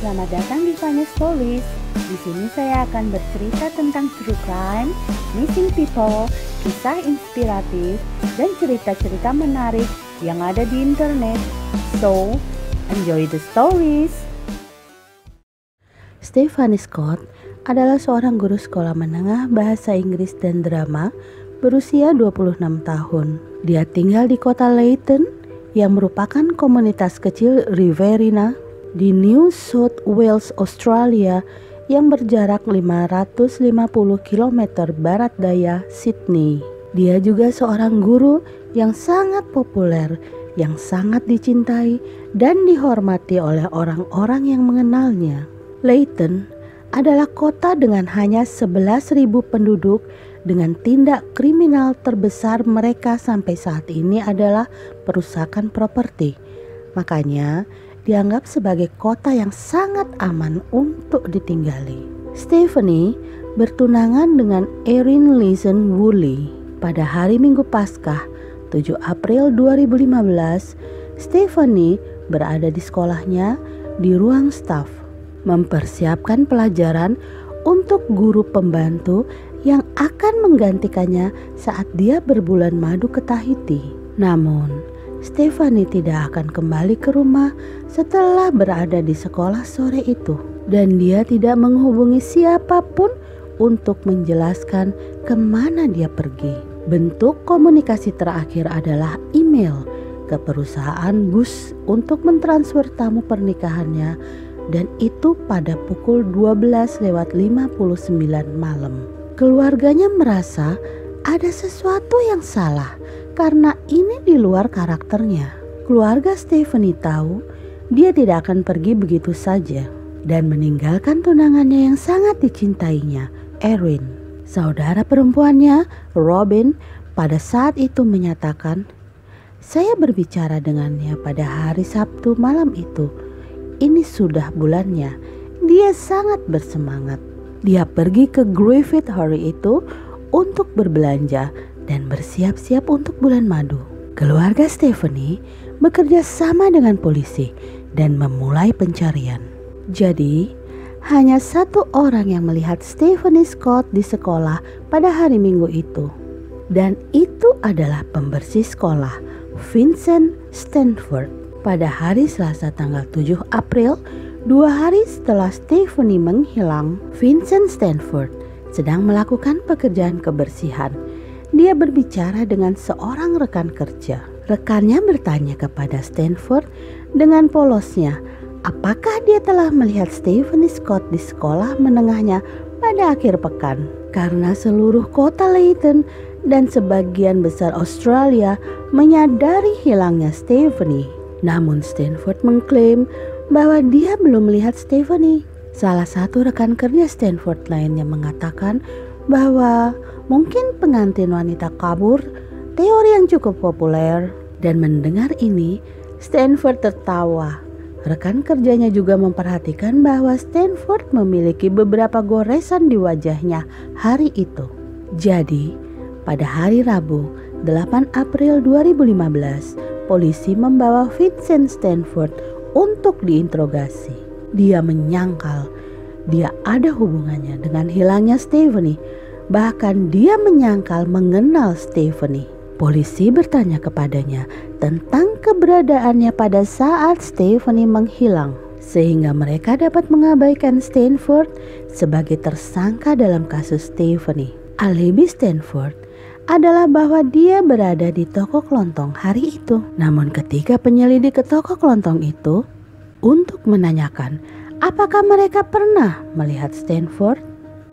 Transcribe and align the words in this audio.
Selamat 0.00 0.32
datang 0.32 0.64
di 0.64 0.72
Fanya 0.72 1.04
Stories. 1.12 1.60
Di 1.92 2.16
sini 2.24 2.48
saya 2.56 2.88
akan 2.88 3.12
bercerita 3.12 3.68
tentang 3.76 4.08
true 4.16 4.32
crime, 4.48 4.96
missing 5.36 5.68
people, 5.76 6.24
kisah 6.64 7.04
inspiratif, 7.04 8.00
dan 8.40 8.48
cerita-cerita 8.56 9.36
menarik 9.36 9.84
yang 10.24 10.40
ada 10.40 10.64
di 10.64 10.80
internet. 10.80 11.36
So, 12.00 12.40
enjoy 12.96 13.28
the 13.28 13.44
stories. 13.52 14.16
Stephanie 16.24 16.80
Scott 16.80 17.20
adalah 17.68 18.00
seorang 18.00 18.40
guru 18.40 18.56
sekolah 18.56 18.96
menengah 18.96 19.52
bahasa 19.52 19.92
Inggris 19.92 20.32
dan 20.40 20.64
drama 20.64 21.12
berusia 21.60 22.16
26 22.16 22.56
tahun. 22.88 23.36
Dia 23.68 23.84
tinggal 23.84 24.32
di 24.32 24.40
kota 24.40 24.72
Leighton 24.72 25.28
yang 25.76 25.92
merupakan 25.92 26.56
komunitas 26.56 27.20
kecil 27.20 27.68
Riverina 27.68 28.69
di 28.94 29.14
New 29.14 29.52
South 29.54 29.98
Wales, 30.06 30.50
Australia 30.58 31.42
yang 31.90 32.06
berjarak 32.06 32.66
550 32.66 33.90
km 34.22 34.60
barat 34.94 35.34
daya 35.38 35.82
Sydney. 35.90 36.62
Dia 36.94 37.22
juga 37.22 37.50
seorang 37.54 38.02
guru 38.02 38.42
yang 38.74 38.94
sangat 38.94 39.46
populer, 39.54 40.18
yang 40.58 40.74
sangat 40.78 41.26
dicintai 41.26 41.98
dan 42.34 42.66
dihormati 42.66 43.38
oleh 43.38 43.66
orang-orang 43.70 44.42
yang 44.46 44.62
mengenalnya. 44.66 45.46
Leighton 45.82 46.46
adalah 46.90 47.30
kota 47.30 47.78
dengan 47.78 48.06
hanya 48.10 48.42
11.000 48.42 49.26
penduduk 49.46 50.02
dengan 50.42 50.74
tindak 50.82 51.22
kriminal 51.38 51.94
terbesar 52.02 52.66
mereka 52.66 53.14
sampai 53.20 53.54
saat 53.54 53.86
ini 53.86 54.18
adalah 54.18 54.66
perusakan 55.06 55.70
properti. 55.70 56.34
Makanya, 56.98 57.68
dianggap 58.10 58.42
sebagai 58.42 58.90
kota 58.98 59.30
yang 59.30 59.54
sangat 59.54 60.10
aman 60.18 60.58
untuk 60.74 61.30
ditinggali. 61.30 62.10
Stephanie 62.34 63.14
bertunangan 63.54 64.34
dengan 64.34 64.66
Erin 64.82 65.38
Lisen 65.38 65.94
Woolley 65.94 66.50
pada 66.82 67.06
hari 67.06 67.38
Minggu 67.38 67.62
Paskah 67.62 68.26
7 68.74 68.98
April 69.06 69.54
2015. 69.54 71.22
Stephanie 71.22 72.02
berada 72.26 72.66
di 72.66 72.82
sekolahnya 72.82 73.54
di 74.02 74.18
ruang 74.18 74.50
staf 74.50 74.90
mempersiapkan 75.46 76.50
pelajaran 76.50 77.14
untuk 77.62 78.02
guru 78.10 78.42
pembantu 78.42 79.22
yang 79.62 79.86
akan 79.94 80.50
menggantikannya 80.50 81.30
saat 81.54 81.86
dia 81.94 82.18
berbulan 82.18 82.74
madu 82.74 83.06
ke 83.06 83.22
Tahiti. 83.22 83.94
Namun, 84.18 84.89
Stephanie 85.20 85.84
tidak 85.84 86.32
akan 86.32 86.48
kembali 86.48 86.96
ke 86.96 87.12
rumah 87.12 87.52
setelah 87.92 88.48
berada 88.48 89.04
di 89.04 89.12
sekolah 89.12 89.68
sore 89.68 90.00
itu, 90.08 90.40
dan 90.64 90.96
dia 90.96 91.20
tidak 91.28 91.60
menghubungi 91.60 92.20
siapa 92.24 92.80
pun 92.96 93.12
untuk 93.60 94.00
menjelaskan 94.08 94.96
ke 95.28 95.36
mana 95.36 95.84
dia 95.84 96.08
pergi. 96.08 96.56
Bentuk 96.88 97.44
komunikasi 97.44 98.16
terakhir 98.16 98.64
adalah 98.72 99.20
email 99.36 99.84
ke 100.24 100.40
perusahaan 100.40 101.12
bus 101.28 101.76
untuk 101.84 102.24
mentransfer 102.24 102.88
tamu 102.96 103.20
pernikahannya 103.20 104.16
dan 104.72 104.88
itu 105.02 105.36
pada 105.44 105.76
pukul 105.84 106.24
12 106.32 107.04
lewat 107.04 107.36
59 107.36 108.08
malam. 108.56 109.04
Keluarganya 109.36 110.08
merasa 110.16 110.80
ada 111.28 111.50
sesuatu 111.52 112.16
yang 112.32 112.40
salah 112.40 112.96
karena 113.40 113.72
ini 113.88 114.20
di 114.20 114.36
luar 114.36 114.68
karakternya. 114.68 115.48
Keluarga 115.88 116.36
Stephanie 116.36 116.92
tahu 116.92 117.40
dia 117.88 118.12
tidak 118.12 118.44
akan 118.44 118.60
pergi 118.60 118.92
begitu 118.92 119.32
saja 119.32 119.88
dan 120.28 120.52
meninggalkan 120.52 121.24
tunangannya 121.24 121.88
yang 121.88 121.96
sangat 121.96 122.36
dicintainya, 122.44 123.32
Erin. 123.64 124.04
Saudara 124.44 125.08
perempuannya, 125.08 125.88
Robin, 126.12 126.76
pada 127.16 127.40
saat 127.40 127.80
itu 127.80 128.04
menyatakan, 128.04 128.84
"Saya 129.56 129.96
berbicara 129.96 130.60
dengannya 130.60 131.16
pada 131.24 131.48
hari 131.48 131.80
Sabtu 131.88 132.36
malam 132.36 132.76
itu. 132.76 133.08
Ini 133.80 134.04
sudah 134.04 134.52
bulannya. 134.52 135.16
Dia 135.64 135.96
sangat 135.96 136.44
bersemangat. 136.44 137.16
Dia 137.64 137.88
pergi 137.88 138.28
ke 138.28 138.44
Griffith 138.44 139.08
hari 139.08 139.56
itu 139.56 139.80
untuk 140.28 140.68
berbelanja 140.76 141.48
dan 141.90 142.06
bersiap-siap 142.06 142.86
untuk 142.86 143.18
bulan 143.18 143.50
madu. 143.50 143.82
Keluarga 144.14 144.70
Stephanie 144.70 145.42
bekerja 145.82 146.22
sama 146.22 146.70
dengan 146.70 146.94
polisi 146.94 147.50
dan 147.98 148.14
memulai 148.14 148.70
pencarian. 148.70 149.42
Jadi, 149.90 150.54
hanya 151.10 151.42
satu 151.42 151.90
orang 151.90 152.30
yang 152.30 152.46
melihat 152.46 152.78
Stephanie 152.84 153.48
Scott 153.48 153.90
di 153.90 154.04
sekolah 154.04 154.62
pada 154.92 155.10
hari 155.10 155.40
Minggu 155.40 155.66
itu. 155.66 156.06
Dan 156.70 156.94
itu 157.10 157.58
adalah 157.66 158.06
pembersih 158.14 158.62
sekolah, 158.62 159.18
Vincent 159.74 160.38
Stanford. 160.54 161.26
Pada 161.60 161.90
hari 161.90 162.24
Selasa 162.24 162.70
tanggal 162.72 163.04
7 163.12 163.36
April, 163.52 163.98
dua 164.48 164.70
hari 164.72 165.02
setelah 165.04 165.52
Stephanie 165.52 166.20
menghilang, 166.20 166.96
Vincent 167.18 167.68
Stanford 167.68 168.32
sedang 168.70 169.02
melakukan 169.04 169.58
pekerjaan 169.66 170.22
kebersihan 170.22 170.94
dia 171.50 171.74
berbicara 171.74 172.46
dengan 172.46 172.78
seorang 172.78 173.38
rekan 173.38 173.70
kerja. 173.70 174.22
Rekannya 174.46 174.98
bertanya 175.02 175.54
kepada 175.54 176.02
Stanford 176.02 176.66
dengan 177.14 177.46
polosnya, 177.46 178.18
apakah 178.66 179.22
dia 179.26 179.38
telah 179.42 179.70
melihat 179.70 180.10
Stephanie 180.10 180.70
Scott 180.70 181.06
di 181.14 181.18
sekolah 181.18 181.78
menengahnya 181.78 182.42
pada 182.82 183.14
akhir 183.14 183.38
pekan? 183.38 183.86
Karena 184.10 184.54
seluruh 184.54 185.06
kota 185.14 185.46
Leighton 185.46 186.02
dan 186.46 186.66
sebagian 186.66 187.46
besar 187.46 187.70
Australia 187.76 188.58
menyadari 188.90 189.76
hilangnya 189.86 190.34
Stephanie. 190.34 191.06
Namun 191.46 191.80
Stanford 191.80 192.42
mengklaim 192.42 193.06
bahwa 193.54 193.82
dia 193.86 194.18
belum 194.18 194.50
melihat 194.50 194.74
Stephanie. 194.74 195.46
Salah 195.70 196.06
satu 196.06 196.42
rekan 196.42 196.74
kerja 196.74 197.06
Stanford 197.06 197.70
lainnya 197.70 198.02
mengatakan 198.02 198.82
bahwa 199.30 199.94
mungkin 200.30 200.78
pengantin 200.78 201.34
wanita 201.34 201.74
kabur, 201.74 202.22
teori 202.78 203.10
yang 203.18 203.26
cukup 203.26 203.58
populer. 203.58 204.30
Dan 204.62 204.78
mendengar 204.78 205.34
ini, 205.42 205.82
Stanford 206.22 206.84
tertawa. 206.84 207.58
Rekan 208.04 208.44
kerjanya 208.44 208.92
juga 208.92 209.16
memperhatikan 209.18 210.04
bahwa 210.04 210.36
Stanford 210.38 211.10
memiliki 211.10 211.72
beberapa 211.72 212.22
goresan 212.22 212.92
di 212.92 212.96
wajahnya 213.00 213.66
hari 213.98 214.30
itu. 214.38 214.68
Jadi, 215.18 215.74
pada 216.28 216.44
hari 216.44 216.84
Rabu, 216.84 217.32
8 217.64 218.12
April 218.14 218.60
2015, 218.62 219.80
polisi 220.06 220.52
membawa 220.52 221.08
Vincent 221.08 221.72
Stanford 221.72 222.32
untuk 222.76 223.20
diinterogasi. 223.24 224.14
Dia 224.52 224.84
menyangkal 224.84 225.72
dia 226.28 226.52
ada 226.68 226.92
hubungannya 226.92 227.56
dengan 227.64 227.88
hilangnya 227.88 228.36
Stephanie. 228.36 229.00
Bahkan 229.50 230.14
dia 230.14 230.38
menyangkal 230.38 231.10
mengenal 231.10 231.74
Stephanie. 231.74 232.46
Polisi 232.78 233.28
bertanya 233.28 233.76
kepadanya 233.76 234.48
tentang 234.80 235.36
keberadaannya 235.44 236.32
pada 236.32 236.64
saat 236.64 237.20
Stephanie 237.20 237.84
menghilang. 237.84 238.56
Sehingga 238.80 239.36
mereka 239.36 239.76
dapat 239.76 240.08
mengabaikan 240.08 240.80
Stanford 240.80 241.50
sebagai 241.92 242.40
tersangka 242.40 243.12
dalam 243.12 243.44
kasus 243.44 243.92
Stephanie. 243.92 244.54
Alibi 244.80 245.28
Stanford 245.28 245.92
adalah 246.48 246.88
bahwa 246.88 247.20
dia 247.26 247.60
berada 247.60 248.08
di 248.08 248.24
toko 248.24 248.64
kelontong 248.64 249.12
hari 249.12 249.60
itu. 249.60 249.84
Namun 250.00 250.32
ketika 250.32 250.80
penyelidik 250.80 251.36
ke 251.36 251.44
toko 251.44 251.76
kelontong 251.76 252.24
itu 252.24 252.64
untuk 253.20 253.60
menanyakan 253.68 254.40
Apakah 254.80 255.20
mereka 255.20 255.60
pernah 255.60 256.24
melihat 256.32 256.72
Stanford? 256.72 257.49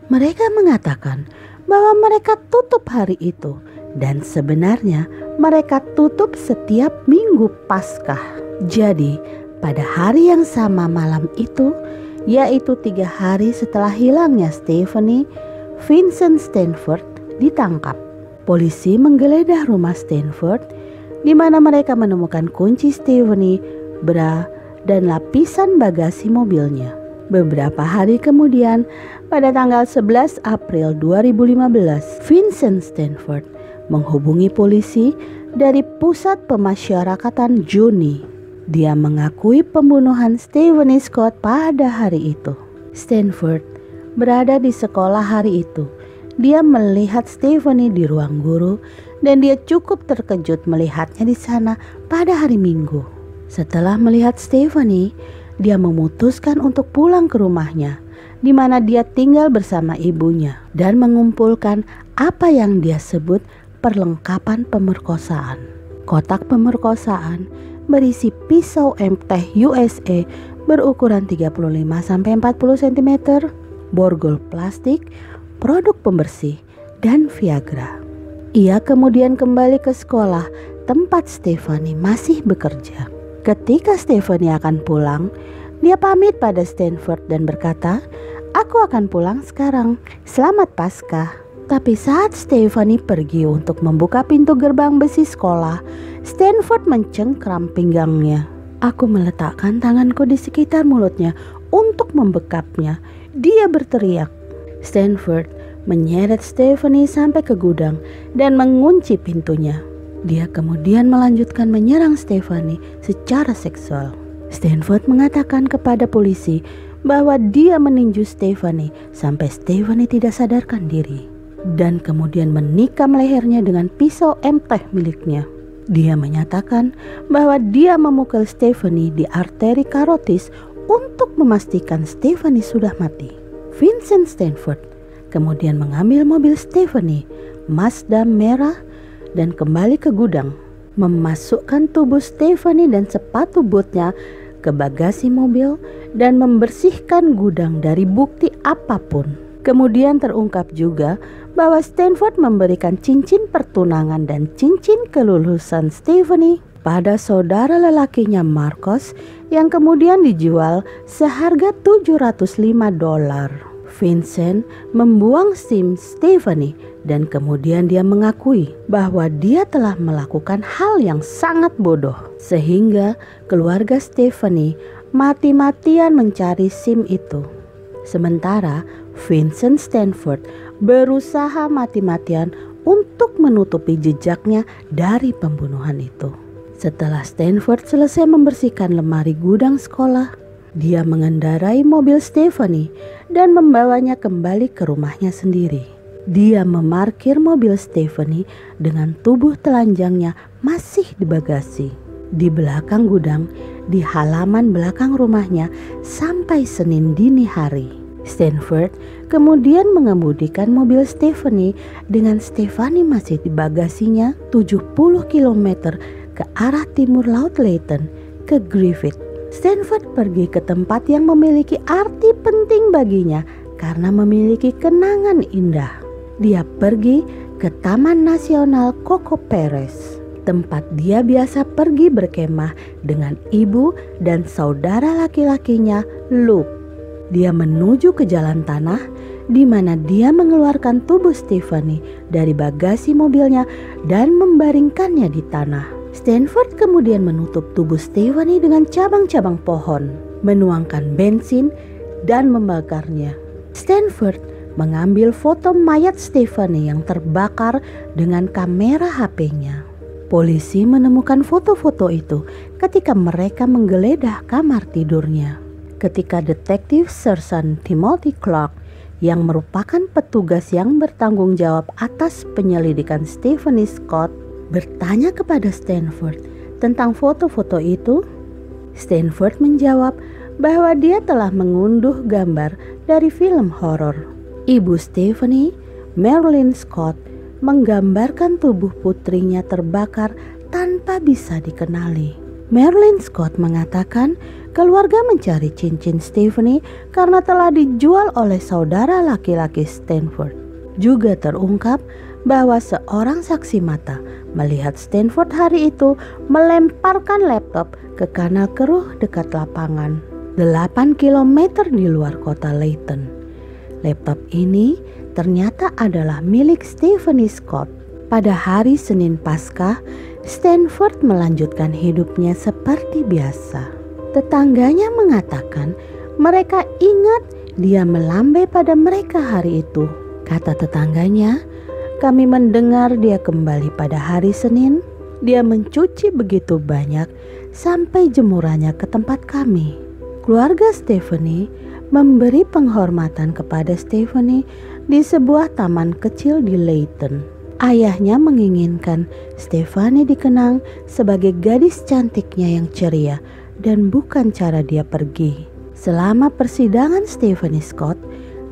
Mereka 0.08 0.40
mengatakan 0.56 1.28
bahwa 1.68 1.92
mereka 2.00 2.40
tutup 2.48 2.88
hari 2.88 3.20
itu 3.20 3.60
dan 4.00 4.24
sebenarnya 4.24 5.04
mereka 5.36 5.84
tutup 5.92 6.32
setiap 6.32 7.04
minggu 7.04 7.52
Paskah. 7.68 8.20
Jadi 8.64 9.20
pada 9.60 9.84
hari 9.84 10.32
yang 10.32 10.48
sama 10.48 10.88
malam 10.88 11.28
itu, 11.36 11.76
yaitu 12.24 12.72
tiga 12.80 13.04
hari 13.04 13.52
setelah 13.52 13.92
hilangnya 13.92 14.48
Stephanie, 14.48 15.28
Vincent 15.84 16.40
Stanford 16.40 17.04
ditangkap. 17.36 17.94
Polisi 18.48 18.96
menggeledah 18.96 19.68
rumah 19.68 19.92
Stanford 19.92 20.64
di 21.20 21.36
mana 21.36 21.60
mereka 21.60 21.92
menemukan 21.92 22.48
kunci 22.48 22.88
Stephanie, 22.88 23.60
bra, 24.00 24.48
dan 24.88 25.04
lapisan 25.04 25.76
bagasi 25.76 26.32
mobilnya. 26.32 26.97
Beberapa 27.28 27.84
hari 27.84 28.16
kemudian, 28.16 28.88
pada 29.28 29.52
tanggal 29.52 29.84
11 29.84 30.40
April 30.48 30.96
2015, 30.96 32.24
Vincent 32.24 32.80
Stanford 32.80 33.44
menghubungi 33.92 34.48
polisi 34.48 35.12
dari 35.52 35.84
pusat 36.00 36.40
pemasyarakatan 36.48 37.68
Juni. 37.68 38.24
Dia 38.68 38.96
mengakui 38.96 39.60
pembunuhan 39.60 40.40
Stephanie 40.40 41.00
Scott 41.00 41.36
pada 41.44 41.88
hari 41.88 42.32
itu. 42.32 42.56
Stanford 42.96 43.60
berada 44.16 44.56
di 44.56 44.72
sekolah 44.72 45.20
hari 45.20 45.68
itu. 45.68 45.84
Dia 46.40 46.64
melihat 46.64 47.28
Stephanie 47.28 47.92
di 47.92 48.08
ruang 48.08 48.40
guru 48.40 48.80
dan 49.20 49.44
dia 49.44 49.60
cukup 49.68 50.08
terkejut 50.08 50.64
melihatnya 50.64 51.28
di 51.28 51.36
sana 51.36 51.76
pada 52.08 52.32
hari 52.32 52.56
Minggu. 52.56 53.04
Setelah 53.48 53.96
melihat 53.96 54.36
Stephanie, 54.36 55.16
dia 55.58 55.76
memutuskan 55.76 56.62
untuk 56.62 56.90
pulang 56.94 57.26
ke 57.26 57.38
rumahnya 57.38 57.98
di 58.38 58.54
mana 58.54 58.78
dia 58.78 59.02
tinggal 59.02 59.50
bersama 59.50 59.98
ibunya 59.98 60.62
dan 60.74 60.98
mengumpulkan 60.98 61.82
apa 62.14 62.50
yang 62.50 62.78
dia 62.78 62.98
sebut 62.98 63.42
perlengkapan 63.82 64.66
pemerkosaan. 64.66 65.58
Kotak 66.06 66.46
pemerkosaan 66.46 67.50
berisi 67.90 68.30
pisau 68.46 68.94
MT 68.96 69.58
USA 69.66 70.24
berukuran 70.70 71.24
35 71.24 71.56
sampai 72.04 72.30
40 72.36 72.82
cm, 72.84 73.10
borgol 73.90 74.36
plastik, 74.52 75.08
produk 75.58 75.96
pembersih, 76.04 76.60
dan 77.00 77.26
Viagra. 77.26 77.98
Ia 78.52 78.80
kemudian 78.80 79.36
kembali 79.36 79.80
ke 79.80 79.92
sekolah 79.92 80.48
tempat 80.88 81.28
Stephanie 81.28 81.96
masih 81.96 82.40
bekerja. 82.44 83.17
Ketika 83.48 83.96
Stephanie 83.96 84.52
akan 84.52 84.84
pulang, 84.84 85.32
dia 85.80 85.96
pamit 85.96 86.36
pada 86.36 86.68
Stanford 86.68 87.32
dan 87.32 87.48
berkata, 87.48 88.04
"Aku 88.52 88.84
akan 88.84 89.08
pulang 89.08 89.40
sekarang. 89.40 89.96
Selamat 90.28 90.68
Paskah." 90.76 91.32
Tapi 91.64 91.96
saat 91.96 92.36
Stephanie 92.36 93.00
pergi 93.00 93.48
untuk 93.48 93.80
membuka 93.80 94.20
pintu 94.20 94.52
gerbang 94.52 95.00
besi 95.00 95.24
sekolah, 95.24 95.80
Stanford 96.28 96.84
mencengkram 96.84 97.72
pinggangnya. 97.72 98.44
Aku 98.84 99.08
meletakkan 99.08 99.80
tanganku 99.80 100.28
di 100.28 100.36
sekitar 100.36 100.84
mulutnya 100.84 101.32
untuk 101.72 102.12
membekapnya. 102.12 103.00
Dia 103.32 103.64
berteriak. 103.64 104.28
Stanford 104.84 105.48
menyeret 105.88 106.44
Stephanie 106.44 107.08
sampai 107.08 107.40
ke 107.40 107.56
gudang 107.56 107.96
dan 108.36 108.60
mengunci 108.60 109.16
pintunya. 109.16 109.87
Dia 110.26 110.50
kemudian 110.50 111.06
melanjutkan 111.06 111.70
menyerang 111.70 112.18
Stephanie 112.18 112.82
secara 113.04 113.54
seksual. 113.54 114.10
Stanford 114.48 115.04
mengatakan 115.06 115.68
kepada 115.68 116.08
polisi 116.08 116.64
bahwa 117.06 117.38
dia 117.38 117.78
meninju 117.78 118.24
Stephanie 118.26 118.90
sampai 119.14 119.46
Stephanie 119.46 120.10
tidak 120.10 120.34
sadarkan 120.34 120.90
diri 120.90 121.28
dan 121.78 122.02
kemudian 122.02 122.50
menikam 122.50 123.14
lehernya 123.14 123.62
dengan 123.62 123.86
pisau 123.86 124.34
emteh 124.42 124.82
miliknya. 124.90 125.46
Dia 125.88 126.18
menyatakan 126.18 126.92
bahwa 127.32 127.56
dia 127.56 127.96
memukul 127.96 128.44
Stephanie 128.44 129.08
di 129.12 129.24
arteri 129.32 129.86
karotis 129.86 130.52
untuk 130.88 131.32
memastikan 131.36 132.04
Stephanie 132.04 132.64
sudah 132.64 132.92
mati. 133.00 133.32
Vincent 133.78 134.26
Stanford 134.26 134.80
kemudian 135.28 135.76
mengambil 135.76 136.24
mobil 136.24 136.56
Stephanie, 136.56 137.28
Mazda 137.68 138.24
merah, 138.24 138.80
dan 139.36 139.52
kembali 139.52 140.00
ke 140.00 140.14
gudang, 140.14 140.54
memasukkan 140.96 141.90
tubuh 141.92 142.22
Stephanie 142.22 142.88
dan 142.88 143.04
sepatu 143.04 143.60
bootnya 143.60 144.16
ke 144.60 144.70
bagasi 144.74 145.30
mobil 145.30 145.78
dan 146.16 146.40
membersihkan 146.40 147.38
gudang 147.38 147.78
dari 147.78 148.02
bukti 148.02 148.50
apa 148.66 148.98
pun. 148.98 149.48
Kemudian 149.66 150.16
terungkap 150.16 150.72
juga 150.72 151.20
bahwa 151.52 151.82
Stanford 151.82 152.40
memberikan 152.40 152.96
cincin 152.96 153.44
pertunangan 153.50 154.24
dan 154.24 154.48
cincin 154.56 155.04
kelulusan 155.12 155.92
Stephanie 155.92 156.62
pada 156.86 157.20
saudara 157.20 157.76
lelakinya 157.76 158.40
Marcos 158.40 159.12
yang 159.52 159.68
kemudian 159.68 160.24
dijual 160.24 160.86
seharga 161.04 161.74
705 161.84 162.48
dolar. 162.96 163.67
Vincent 163.88 164.62
membuang 164.92 165.56
SIM 165.56 165.96
Stephanie 165.96 166.76
dan 167.08 167.24
kemudian 167.24 167.88
dia 167.88 168.04
mengakui 168.04 168.70
bahwa 168.86 169.32
dia 169.32 169.64
telah 169.64 169.96
melakukan 169.96 170.60
hal 170.60 171.00
yang 171.00 171.24
sangat 171.24 171.72
bodoh 171.80 172.16
sehingga 172.36 173.16
keluarga 173.48 173.96
Stephanie 173.96 174.76
mati-matian 175.16 176.12
mencari 176.12 176.68
SIM 176.68 177.08
itu. 177.08 177.42
Sementara 178.04 178.84
Vincent 179.28 179.80
Stanford 179.80 180.44
berusaha 180.80 181.66
mati-matian 181.66 182.52
untuk 182.88 183.36
menutupi 183.36 183.98
jejaknya 184.00 184.64
dari 184.88 185.34
pembunuhan 185.36 186.00
itu. 186.00 186.32
Setelah 186.78 187.26
Stanford 187.26 187.84
selesai 187.84 188.24
membersihkan 188.30 188.94
lemari 188.94 189.34
gudang 189.34 189.76
sekolah, 189.76 190.30
dia 190.78 191.02
mengendarai 191.02 191.82
mobil 191.82 192.22
Stephanie 192.22 192.86
dan 193.26 193.50
membawanya 193.50 194.14
kembali 194.14 194.70
ke 194.70 194.86
rumahnya 194.86 195.34
sendiri. 195.34 195.82
Dia 196.30 196.62
memarkir 196.62 197.42
mobil 197.42 197.74
Stephanie 197.74 198.46
dengan 198.78 199.18
tubuh 199.26 199.58
telanjangnya 199.58 200.38
masih 200.62 201.08
di 201.18 201.26
bagasi. 201.26 201.90
Di 202.30 202.46
belakang 202.46 203.10
gudang, 203.10 203.50
di 203.90 203.98
halaman 204.04 204.70
belakang 204.70 205.18
rumahnya 205.18 205.66
sampai 206.06 206.62
Senin 206.62 207.16
dini 207.18 207.42
hari. 207.42 207.90
Stanford 208.28 208.92
kemudian 209.32 209.88
mengemudikan 209.96 210.68
mobil 210.70 211.02
Stephanie 211.08 211.72
dengan 212.12 212.38
Stephanie 212.38 213.02
masih 213.02 213.40
di 213.40 213.50
bagasinya 213.50 214.36
70 214.52 214.94
km 215.32 215.66
ke 216.36 216.44
arah 216.54 216.86
timur 216.92 217.24
Laut 217.24 217.56
Leighton 217.56 218.04
ke 218.44 218.60
Griffith. 218.60 219.27
Stanford 219.58 220.14
pergi 220.14 220.46
ke 220.46 220.62
tempat 220.62 221.10
yang 221.10 221.26
memiliki 221.26 221.82
arti 221.90 222.30
penting 222.46 222.94
baginya 222.94 223.42
karena 223.74 224.14
memiliki 224.14 224.70
kenangan 224.70 225.42
indah. 225.50 225.98
Dia 226.38 226.62
pergi 226.78 227.26
ke 227.58 227.66
Taman 227.82 228.22
Nasional 228.22 228.94
Coco 229.02 229.34
Perez, 229.34 230.22
tempat 230.46 230.86
dia 230.94 231.26
biasa 231.26 231.66
pergi 231.74 232.06
berkemah 232.06 232.70
dengan 233.02 233.34
ibu 233.50 233.90
dan 234.22 234.46
saudara 234.46 235.26
laki-lakinya 235.26 236.06
Luke. 236.30 236.70
Dia 237.34 237.50
menuju 237.50 238.14
ke 238.14 238.30
jalan 238.30 238.62
tanah 238.62 239.02
di 239.50 239.66
mana 239.66 239.98
dia 239.98 240.30
mengeluarkan 240.30 241.02
tubuh 241.10 241.34
Stephanie 241.34 241.98
dari 242.30 242.54
bagasi 242.54 243.10
mobilnya 243.10 243.66
dan 244.06 244.38
membaringkannya 244.38 245.26
di 245.26 245.42
tanah. 245.50 245.97
Stanford 246.16 246.76
kemudian 246.76 247.24
menutup 247.24 247.64
tubuh 247.76 248.00
Stephanie 248.00 248.58
dengan 248.58 248.88
cabang-cabang 248.88 249.60
pohon, 249.62 250.12
menuangkan 250.44 251.14
bensin 251.14 251.68
dan 252.24 252.48
membakarnya. 252.48 253.36
Stanford 253.76 254.40
mengambil 254.78 255.34
foto 255.34 255.74
mayat 255.74 256.16
Stephanie 256.16 256.88
yang 256.88 257.02
terbakar 257.02 257.82
dengan 258.14 258.46
kamera 258.48 259.06
HP-nya. 259.06 259.84
Polisi 260.28 260.84
menemukan 260.84 261.40
foto-foto 261.40 262.12
itu 262.12 262.44
ketika 262.76 263.16
mereka 263.16 263.64
menggeledah 263.64 264.44
kamar 264.44 264.84
tidurnya 264.92 265.68
ketika 265.98 266.38
detektif 266.38 267.10
Sersan 267.10 267.76
Timothy 267.82 268.32
Clark 268.32 268.70
yang 269.18 269.42
merupakan 269.50 270.06
petugas 270.14 270.70
yang 270.70 271.02
bertanggung 271.02 271.58
jawab 271.58 271.90
atas 271.98 272.46
penyelidikan 272.54 273.26
Stephanie 273.26 273.90
Scott 273.90 274.30
bertanya 274.68 275.32
kepada 275.32 275.68
Stanford 275.72 276.40
tentang 276.78 277.12
foto-foto 277.12 277.82
itu, 277.82 278.22
Stanford 278.94 279.58
menjawab 279.62 280.14
bahwa 280.58 280.94
dia 280.98 281.22
telah 281.22 281.54
mengunduh 281.54 282.22
gambar 282.26 282.74
dari 283.06 283.30
film 283.30 283.70
horor. 283.70 284.26
Ibu 284.66 284.98
Stephanie, 284.98 285.72
Marilyn 286.18 286.74
Scott, 286.74 287.14
menggambarkan 287.62 288.58
tubuh 288.58 288.90
putrinya 289.02 289.62
terbakar 289.66 290.34
tanpa 290.70 291.18
bisa 291.18 291.58
dikenali. 291.58 292.36
Marilyn 292.68 293.16
Scott 293.16 293.56
mengatakan 293.56 294.36
keluarga 294.76 295.16
mencari 295.24 295.72
cincin 295.72 296.20
Stephanie 296.20 296.84
karena 297.16 297.40
telah 297.40 297.72
dijual 297.72 298.28
oleh 298.36 298.60
saudara 298.60 299.24
laki-laki 299.24 299.88
Stanford. 299.88 300.52
Juga 301.00 301.32
terungkap 301.32 302.02
bahwa 302.48 302.80
seorang 302.80 303.44
saksi 303.44 303.84
mata 303.84 304.16
melihat 304.56 304.96
Stanford 304.96 305.52
hari 305.52 305.92
itu 305.92 306.16
melemparkan 306.48 307.44
laptop 307.44 307.92
ke 308.16 308.24
kanal 308.32 308.66
keruh 308.72 309.04
dekat 309.20 309.52
lapangan 309.52 310.24
8 310.56 311.14
km 311.20 311.86
di 311.92 312.08
luar 312.08 312.34
kota 312.40 312.72
Layton. 312.72 313.28
Laptop 314.00 314.40
ini 314.50 314.96
ternyata 315.36 315.92
adalah 316.00 316.40
milik 316.40 316.82
Stephanie 316.82 317.52
Scott. 317.52 317.86
Pada 318.28 318.52
hari 318.52 318.98
Senin 318.98 319.40
Paskah, 319.40 320.02
Stanford 320.44 321.24
melanjutkan 321.24 321.94
hidupnya 321.94 322.52
seperti 322.52 323.24
biasa. 323.24 323.88
Tetangganya 324.36 325.08
mengatakan 325.16 325.96
mereka 326.36 326.84
ingat 327.00 327.42
dia 327.78 328.04
melambai 328.04 328.68
pada 328.68 328.92
mereka 328.98 329.38
hari 329.40 329.86
itu. 329.86 330.10
Kata 330.44 330.76
tetangganya, 330.76 331.62
kami 332.18 332.50
mendengar 332.50 333.14
dia 333.14 333.38
kembali 333.38 333.94
pada 333.94 334.18
hari 334.18 334.50
Senin 334.50 334.98
Dia 335.38 335.62
mencuci 335.62 336.34
begitu 336.34 336.82
banyak 336.82 337.30
sampai 337.70 338.26
jemurannya 338.26 338.90
ke 338.98 339.06
tempat 339.06 339.46
kami. 339.46 339.94
Keluarga 340.42 340.90
Stephanie 340.90 341.70
memberi 342.10 342.66
penghormatan 342.66 343.54
kepada 343.54 343.94
Stephanie 343.94 344.66
di 345.06 345.22
sebuah 345.22 345.78
taman 345.78 346.10
kecil 346.18 346.58
di 346.58 346.74
Leighton. 346.74 347.38
Ayahnya 347.78 348.34
menginginkan 348.34 349.30
Stephanie 349.54 350.26
dikenang 350.26 350.82
sebagai 351.06 351.54
gadis 351.62 352.02
cantiknya 352.02 352.82
yang 352.82 352.90
ceria 352.90 353.38
dan 353.78 354.10
bukan 354.10 354.50
cara 354.50 354.82
dia 354.82 355.06
pergi. 355.06 355.70
Selama 355.94 356.50
persidangan 356.50 357.30
Stephanie 357.30 357.82
Scott, 357.82 358.18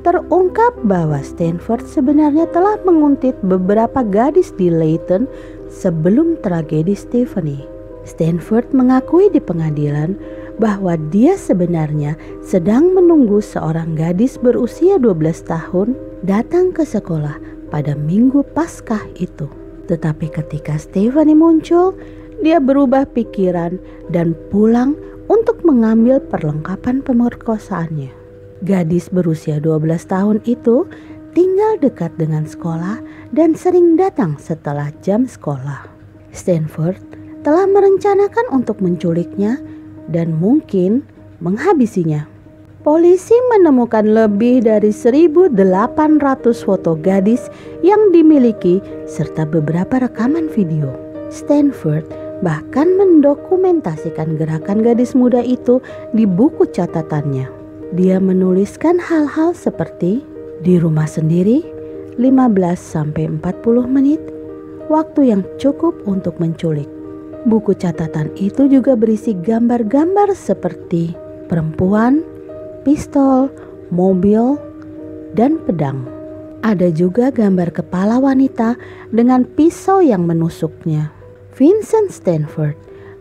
terungkap 0.07 0.71
bahwa 0.87 1.19
Stanford 1.19 1.83
sebenarnya 1.83 2.47
telah 2.55 2.79
menguntit 2.87 3.35
beberapa 3.43 4.07
gadis 4.07 4.55
di 4.55 4.71
Leighton 4.71 5.27
sebelum 5.67 6.39
tragedi 6.47 6.95
Stephanie. 6.95 7.67
Stanford 8.07 8.71
mengakui 8.71 9.27
di 9.35 9.43
pengadilan 9.43 10.15
bahwa 10.63 10.95
dia 11.11 11.35
sebenarnya 11.35 12.15
sedang 12.39 12.95
menunggu 12.95 13.43
seorang 13.43 13.99
gadis 13.99 14.39
berusia 14.39 14.95
12 14.95 15.43
tahun 15.43 15.99
datang 16.23 16.71
ke 16.71 16.87
sekolah 16.87 17.43
pada 17.75 17.99
minggu 17.99 18.47
Paskah 18.55 19.03
itu. 19.19 19.51
Tetapi 19.91 20.31
ketika 20.31 20.79
Stephanie 20.79 21.35
muncul, 21.35 21.99
dia 22.47 22.63
berubah 22.63 23.11
pikiran 23.11 23.83
dan 24.15 24.39
pulang 24.55 24.95
untuk 25.27 25.67
mengambil 25.67 26.23
perlengkapan 26.23 27.03
pemerkosaannya. 27.03 28.16
Gadis 28.65 29.13
berusia 29.13 29.61
12 29.61 29.85
tahun 30.09 30.41
itu 30.49 30.89
tinggal 31.37 31.77
dekat 31.77 32.17
dengan 32.17 32.49
sekolah 32.49 33.05
dan 33.37 33.53
sering 33.53 34.01
datang 34.01 34.41
setelah 34.41 34.89
jam 35.05 35.29
sekolah. 35.29 35.85
Stanford 36.33 36.97
telah 37.45 37.69
merencanakan 37.69 38.49
untuk 38.57 38.81
menculiknya 38.81 39.61
dan 40.09 40.33
mungkin 40.33 41.05
menghabisinya. 41.45 42.25
Polisi 42.81 43.35
menemukan 43.51 44.07
lebih 44.07 44.63
dari 44.63 44.95
1.800 44.95 45.53
foto 46.63 46.95
gadis 46.95 47.51
yang 47.83 48.15
dimiliki 48.15 48.79
serta 49.11 49.43
beberapa 49.43 50.01
rekaman 50.07 50.47
video. 50.49 50.95
Stanford 51.29 52.07
bahkan 52.47 52.95
mendokumentasikan 52.95 54.39
gerakan 54.39 54.87
gadis 54.87 55.19
muda 55.19 55.43
itu 55.43 55.83
di 56.15 56.25
buku 56.25 56.71
catatannya. 56.71 57.66
Dia 57.95 58.19
menuliskan 58.19 58.99
hal-hal 58.99 59.55
seperti 59.55 60.25
di 60.67 60.75
rumah 60.75 61.07
sendiri 61.07 61.63
15 62.19 62.59
sampai 62.75 63.31
40 63.31 63.87
menit, 63.87 64.19
waktu 64.91 65.31
yang 65.31 65.47
cukup 65.61 65.95
untuk 66.09 66.35
menculik. 66.43 66.91
Buku 67.47 67.79
catatan 67.79 68.35
itu 68.35 68.67
juga 68.67 68.99
berisi 68.99 69.39
gambar-gambar 69.39 70.35
seperti 70.35 71.15
perempuan, 71.47 72.27
pistol, 72.83 73.47
mobil, 73.95 74.59
dan 75.39 75.63
pedang. 75.63 76.03
Ada 76.67 76.91
juga 76.91 77.31
gambar 77.31 77.71
kepala 77.71 78.19
wanita 78.19 78.75
dengan 79.15 79.47
pisau 79.47 80.03
yang 80.03 80.27
menusuknya. 80.27 81.15
Vincent 81.55 82.11
Stanford 82.11 82.75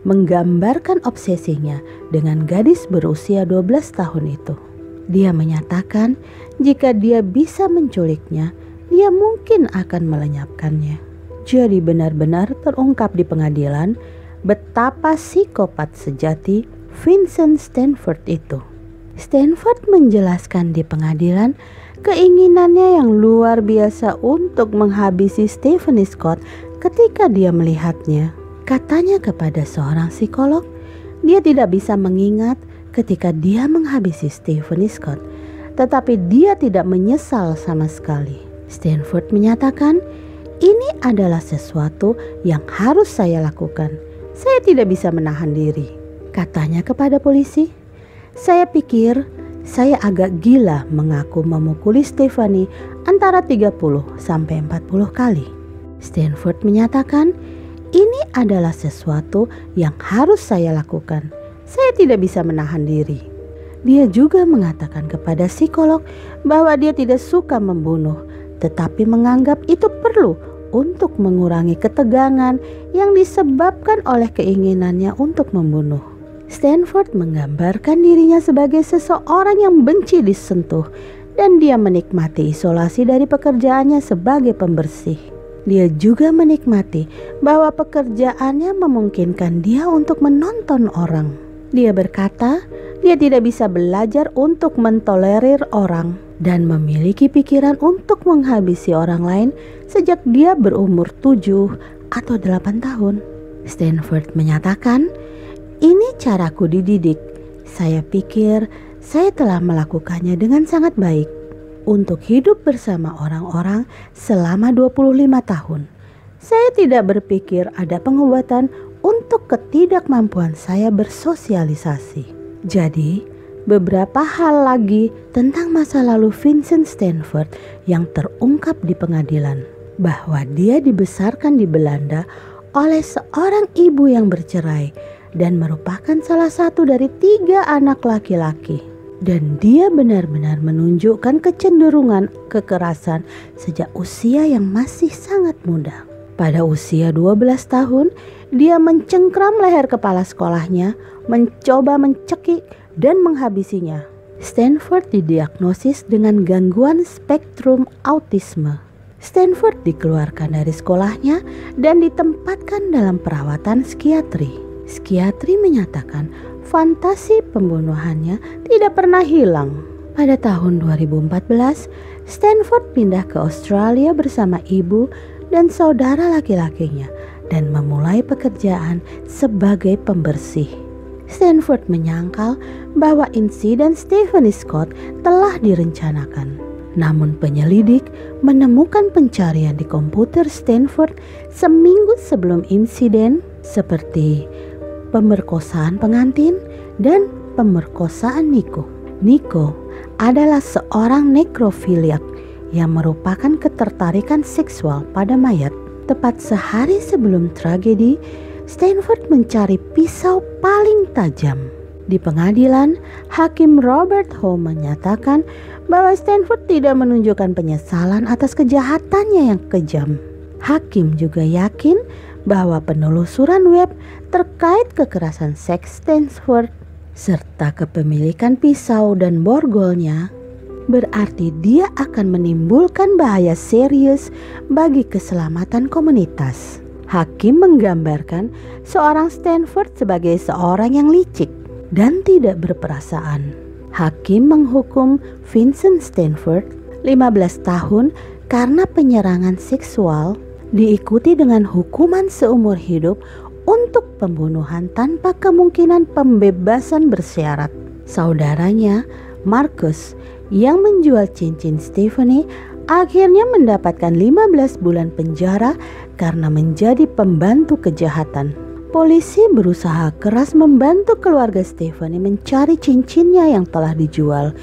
menggambarkan 0.06 1.02
obsesinya 1.02 1.82
dengan 2.14 2.46
gadis 2.46 2.86
berusia 2.86 3.42
12 3.42 3.90
tahun 3.90 4.38
itu. 4.38 4.54
Dia 5.10 5.34
menyatakan 5.34 6.14
jika 6.62 6.94
dia 6.94 7.26
bisa 7.26 7.66
menculiknya, 7.66 8.54
dia 8.86 9.10
mungkin 9.10 9.66
akan 9.74 10.06
melenyapkannya. 10.06 11.02
Jadi 11.46 11.78
benar-benar 11.82 12.54
terungkap 12.62 13.14
di 13.18 13.26
pengadilan 13.26 13.98
betapa 14.46 15.18
psikopat 15.18 15.94
sejati 15.98 16.66
Vincent 17.02 17.58
Stanford 17.58 18.22
itu. 18.30 18.58
Stanford 19.18 19.90
menjelaskan 19.90 20.70
di 20.70 20.86
pengadilan 20.86 21.58
keinginannya 22.06 23.00
yang 23.02 23.10
luar 23.10 23.58
biasa 23.64 24.20
untuk 24.22 24.70
menghabisi 24.70 25.50
Stephanie 25.50 26.06
Scott 26.06 26.38
ketika 26.78 27.26
dia 27.26 27.50
melihatnya. 27.50 28.45
Katanya 28.66 29.22
kepada 29.22 29.62
seorang 29.62 30.10
psikolog, 30.10 30.66
dia 31.22 31.38
tidak 31.38 31.70
bisa 31.70 31.94
mengingat 31.94 32.58
ketika 32.90 33.30
dia 33.30 33.70
menghabisi 33.70 34.26
Stephanie 34.26 34.90
Scott, 34.90 35.22
tetapi 35.78 36.18
dia 36.26 36.58
tidak 36.58 36.82
menyesal 36.82 37.54
sama 37.54 37.86
sekali. 37.86 38.42
Stanford 38.66 39.30
menyatakan, 39.30 40.02
"Ini 40.58 40.98
adalah 41.06 41.38
sesuatu 41.38 42.18
yang 42.42 42.58
harus 42.66 43.06
saya 43.06 43.38
lakukan." 43.38 43.94
Saya 44.34 44.58
tidak 44.66 44.90
bisa 44.90 45.14
menahan 45.14 45.54
diri, 45.54 45.86
katanya 46.34 46.82
kepada 46.82 47.22
polisi. 47.22 47.70
Saya 48.34 48.66
pikir 48.66 49.24
saya 49.62 49.94
agak 50.02 50.42
gila 50.42 50.90
mengaku 50.90 51.46
memukuli 51.46 52.02
Stephanie 52.02 52.66
antara 53.06 53.46
30 53.46 54.02
sampai 54.18 54.58
40 54.58 55.10
kali. 55.14 55.46
Stanford 56.02 56.60
menyatakan, 56.66 57.32
ini 57.94 58.20
adalah 58.34 58.74
sesuatu 58.74 59.46
yang 59.78 59.94
harus 60.02 60.42
saya 60.42 60.74
lakukan. 60.74 61.30
Saya 61.66 61.90
tidak 61.94 62.22
bisa 62.22 62.42
menahan 62.42 62.86
diri. 62.86 63.18
Dia 63.86 64.10
juga 64.10 64.42
mengatakan 64.42 65.06
kepada 65.06 65.46
psikolog 65.46 66.02
bahwa 66.42 66.74
dia 66.74 66.90
tidak 66.90 67.22
suka 67.22 67.62
membunuh, 67.62 68.26
tetapi 68.58 69.06
menganggap 69.06 69.62
itu 69.70 69.86
perlu 70.02 70.34
untuk 70.74 71.14
mengurangi 71.22 71.78
ketegangan 71.78 72.58
yang 72.90 73.14
disebabkan 73.14 74.02
oleh 74.02 74.26
keinginannya 74.34 75.14
untuk 75.22 75.54
membunuh. 75.54 76.02
Stanford 76.46 77.14
menggambarkan 77.14 78.02
dirinya 78.02 78.38
sebagai 78.38 78.82
seseorang 78.86 79.58
yang 79.58 79.82
benci 79.82 80.22
disentuh 80.22 80.86
dan 81.34 81.58
dia 81.58 81.74
menikmati 81.74 82.54
isolasi 82.54 83.02
dari 83.06 83.26
pekerjaannya 83.26 83.98
sebagai 83.98 84.54
pembersih. 84.54 85.35
Dia 85.66 85.90
juga 85.90 86.30
menikmati 86.30 87.10
bahwa 87.42 87.74
pekerjaannya 87.74 88.78
memungkinkan 88.78 89.66
dia 89.66 89.90
untuk 89.90 90.22
menonton 90.22 90.86
orang. 90.94 91.34
Dia 91.74 91.90
berkata, 91.90 92.62
dia 93.02 93.18
tidak 93.18 93.42
bisa 93.44 93.66
belajar 93.66 94.30
untuk 94.38 94.78
mentolerir 94.78 95.66
orang 95.74 96.14
dan 96.38 96.64
memiliki 96.70 97.26
pikiran 97.26 97.74
untuk 97.82 98.22
menghabisi 98.22 98.94
orang 98.94 99.26
lain 99.26 99.48
sejak 99.90 100.22
dia 100.22 100.54
berumur 100.54 101.10
7 101.18 101.74
atau 102.14 102.34
8 102.38 102.78
tahun. 102.78 103.18
Stanford 103.66 104.38
menyatakan, 104.38 105.10
"Ini 105.82 106.14
caraku 106.22 106.70
dididik. 106.70 107.18
Saya 107.66 108.06
pikir 108.06 108.70
saya 109.02 109.34
telah 109.34 109.58
melakukannya 109.58 110.38
dengan 110.38 110.66
sangat 110.66 110.94
baik 110.94 111.35
untuk 111.86 112.20
hidup 112.26 112.66
bersama 112.66 113.14
orang-orang 113.22 113.86
selama 114.12 114.74
25 114.74 115.40
tahun. 115.46 115.86
Saya 116.36 116.68
tidak 116.74 117.08
berpikir 117.14 117.70
ada 117.78 117.96
pengobatan 118.02 118.68
untuk 119.00 119.48
ketidakmampuan 119.48 120.52
saya 120.52 120.92
bersosialisasi." 120.92 122.26
Jadi, 122.66 123.22
beberapa 123.70 124.22
hal 124.22 124.66
lagi 124.66 125.14
tentang 125.30 125.70
masa 125.70 126.02
lalu 126.02 126.34
Vincent 126.34 126.86
Stanford 126.86 127.50
yang 127.86 128.06
terungkap 128.14 128.78
di 128.82 128.94
pengadilan 128.94 129.62
bahwa 129.98 130.44
dia 130.54 130.78
dibesarkan 130.82 131.56
di 131.56 131.66
Belanda 131.66 132.26
oleh 132.76 133.00
seorang 133.00 133.72
ibu 133.72 134.04
yang 134.06 134.28
bercerai 134.28 134.92
dan 135.36 135.56
merupakan 135.60 136.16
salah 136.24 136.52
satu 136.52 136.84
dari 136.84 137.08
tiga 137.20 137.64
anak 137.68 138.04
laki-laki. 138.04 138.95
Dan 139.24 139.56
dia 139.56 139.88
benar-benar 139.88 140.60
menunjukkan 140.60 141.40
kecenderungan 141.40 142.28
kekerasan 142.52 143.24
sejak 143.56 143.88
usia 143.96 144.44
yang 144.44 144.68
masih 144.68 145.08
sangat 145.08 145.56
muda. 145.64 146.04
Pada 146.36 146.68
usia 146.68 147.16
12 147.16 147.64
tahun, 147.64 148.12
dia 148.52 148.76
mencengkram 148.76 149.56
leher 149.56 149.88
kepala 149.88 150.20
sekolahnya, 150.20 150.92
mencoba 151.32 151.96
mencekik 151.96 152.60
dan 153.00 153.24
menghabisinya. 153.24 154.04
Stanford 154.36 155.08
didiagnosis 155.16 156.04
dengan 156.04 156.44
gangguan 156.44 157.08
spektrum 157.08 157.88
autisme. 158.04 158.76
Stanford 159.16 159.80
dikeluarkan 159.88 160.52
dari 160.52 160.70
sekolahnya 160.70 161.40
dan 161.80 162.04
ditempatkan 162.04 162.92
dalam 162.92 163.16
perawatan 163.16 163.80
psikiatri. 163.80 164.52
Psikiatri 164.84 165.56
menyatakan 165.56 166.28
fantasi 166.66 167.46
pembunuhannya 167.54 168.42
tidak 168.66 168.98
pernah 168.98 169.22
hilang. 169.22 169.86
Pada 170.18 170.34
tahun 170.34 170.82
2014, 170.82 171.86
Stanford 172.26 172.84
pindah 172.96 173.22
ke 173.30 173.38
Australia 173.38 174.10
bersama 174.10 174.58
ibu 174.66 175.06
dan 175.54 175.70
saudara 175.70 176.34
laki-lakinya 176.34 177.06
dan 177.52 177.70
memulai 177.70 178.24
pekerjaan 178.26 178.98
sebagai 179.30 179.94
pembersih. 180.02 180.66
Stanford 181.30 181.86
menyangkal 181.86 182.58
bahwa 182.98 183.30
insiden 183.34 183.94
Stephanie 183.94 184.54
Scott 184.54 184.90
telah 185.22 185.58
direncanakan. 185.62 186.58
Namun 186.96 187.36
penyelidik 187.36 188.08
menemukan 188.40 189.12
pencarian 189.12 189.76
di 189.76 189.84
komputer 189.84 190.48
Stanford 190.48 191.20
seminggu 191.52 192.16
sebelum 192.16 192.64
insiden 192.72 193.44
seperti 193.60 194.48
pemerkosaan 195.16 195.96
pengantin 195.96 196.60
dan 197.00 197.32
pemerkosaan 197.56 198.52
Nico. 198.52 198.84
Nico 199.24 199.72
adalah 200.20 200.60
seorang 200.60 201.32
nekrofiliak 201.32 202.20
yang 202.76 202.92
merupakan 202.92 203.56
ketertarikan 203.56 204.44
seksual 204.44 205.08
pada 205.16 205.32
mayat. 205.40 205.72
Tepat 206.04 206.36
sehari 206.36 207.00
sebelum 207.00 207.48
tragedi, 207.56 208.20
Stanford 208.68 209.32
mencari 209.32 209.80
pisau 209.96 210.44
paling 210.60 211.08
tajam. 211.16 211.72
Di 212.06 212.20
pengadilan, 212.20 212.94
Hakim 213.32 213.80
Robert 213.80 214.30
Home 214.44 214.70
menyatakan 214.70 215.42
bahwa 215.88 216.12
Stanford 216.12 216.68
tidak 216.70 216.94
menunjukkan 216.94 217.56
penyesalan 217.56 218.28
atas 218.28 218.52
kejahatannya 218.54 219.50
yang 219.50 219.60
kejam. 219.72 220.20
Hakim 220.62 221.18
juga 221.18 221.42
yakin 221.42 221.98
bahwa 222.46 222.78
penelusuran 222.78 223.66
web 223.68 223.90
terkait 224.30 224.94
kekerasan 224.94 225.58
seks 225.58 226.00
Stanford 226.00 226.70
serta 227.12 227.74
kepemilikan 227.74 228.54
pisau 228.54 229.18
dan 229.18 229.42
borgolnya 229.42 230.30
berarti 230.86 231.50
dia 231.60 231.90
akan 231.98 232.38
menimbulkan 232.38 233.18
bahaya 233.18 233.58
serius 233.58 234.30
bagi 234.70 235.02
keselamatan 235.02 235.90
komunitas. 235.90 236.78
Hakim 237.06 237.62
menggambarkan 237.62 238.50
seorang 238.82 239.30
Stanford 239.30 239.94
sebagai 239.94 240.38
seorang 240.42 240.98
yang 240.98 241.10
licik 241.10 241.50
dan 241.94 242.22
tidak 242.26 242.62
berperasaan. 242.62 243.54
Hakim 243.94 244.50
menghukum 244.50 245.22
Vincent 245.46 246.02
Stanford 246.02 246.66
15 247.06 247.62
tahun 247.62 248.10
karena 248.50 248.84
penyerangan 248.90 249.58
seksual 249.58 250.38
diikuti 250.74 251.38
dengan 251.38 251.62
hukuman 251.62 252.26
seumur 252.26 252.74
hidup 252.74 253.20
untuk 253.66 254.06
pembunuhan 254.22 254.86
tanpa 254.94 255.34
kemungkinan 255.36 256.06
pembebasan 256.14 257.10
bersyarat. 257.10 257.70
Saudaranya, 258.06 259.02
Marcus, 259.42 260.14
yang 260.54 260.82
menjual 260.82 261.26
cincin 261.34 261.78
Stephanie 261.82 262.46
akhirnya 262.86 263.42
mendapatkan 263.50 264.14
15 264.14 264.78
bulan 264.78 265.10
penjara 265.10 265.74
karena 266.14 266.46
menjadi 266.46 267.10
pembantu 267.10 267.78
kejahatan. 267.82 268.54
Polisi 268.94 269.42
berusaha 269.50 270.14
keras 270.22 270.54
membantu 270.54 271.18
keluarga 271.18 271.60
Stephanie 271.66 272.22
mencari 272.22 272.78
cincinnya 272.78 273.50
yang 273.50 273.66
telah 273.66 273.92
dijual 273.92 274.54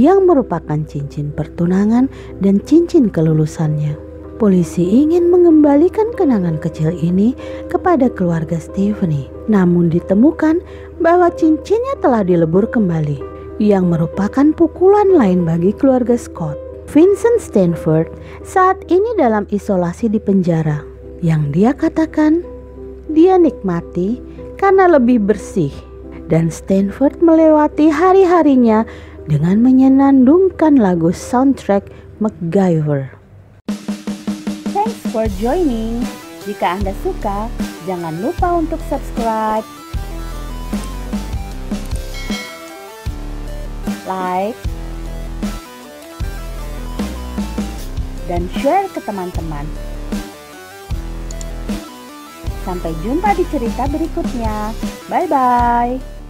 yang 0.00 0.24
merupakan 0.24 0.80
cincin 0.88 1.34
pertunangan 1.34 2.08
dan 2.40 2.62
cincin 2.64 3.12
kelulusannya. 3.12 4.11
Polisi 4.42 4.82
ingin 4.82 5.30
mengembalikan 5.30 6.10
kenangan 6.18 6.58
kecil 6.58 6.90
ini 6.90 7.30
kepada 7.70 8.10
keluarga 8.10 8.58
Stephanie, 8.58 9.30
namun 9.46 9.86
ditemukan 9.86 10.58
bahwa 10.98 11.30
cincinnya 11.30 11.94
telah 12.02 12.26
dilebur 12.26 12.66
kembali 12.66 13.22
yang 13.62 13.86
merupakan 13.86 14.50
pukulan 14.50 15.14
lain 15.14 15.46
bagi 15.46 15.70
keluarga 15.70 16.18
Scott. 16.18 16.58
Vincent 16.90 17.38
Stanford 17.38 18.10
saat 18.42 18.82
ini 18.90 19.14
dalam 19.14 19.46
isolasi 19.54 20.10
di 20.10 20.18
penjara. 20.18 20.82
Yang 21.22 21.42
dia 21.54 21.70
katakan 21.70 22.42
dia 23.14 23.38
nikmati 23.38 24.18
karena 24.58 24.90
lebih 24.90 25.22
bersih 25.22 25.70
dan 26.26 26.50
Stanford 26.50 27.22
melewati 27.22 27.94
hari-harinya 27.94 28.82
dengan 29.30 29.62
menyenandungkan 29.62 30.82
lagu 30.82 31.14
soundtrack 31.14 31.86
MacGyver. 32.18 33.21
For 35.12 35.28
joining. 35.36 36.00
Jika 36.48 36.80
Anda 36.80 36.96
suka, 37.04 37.46
jangan 37.84 38.18
lupa 38.24 38.56
untuk 38.56 38.80
subscribe 38.88 39.62
like, 44.08 44.58
dan 48.26 48.48
share 48.58 48.88
ke 48.90 49.00
teman-teman. 49.04 49.66
Sampai 52.62 52.94
jumpa 53.02 53.34
di 53.34 53.44
cerita 53.50 53.90
berikutnya. 53.90 54.70
Bye 55.10 55.26
bye. 55.26 56.21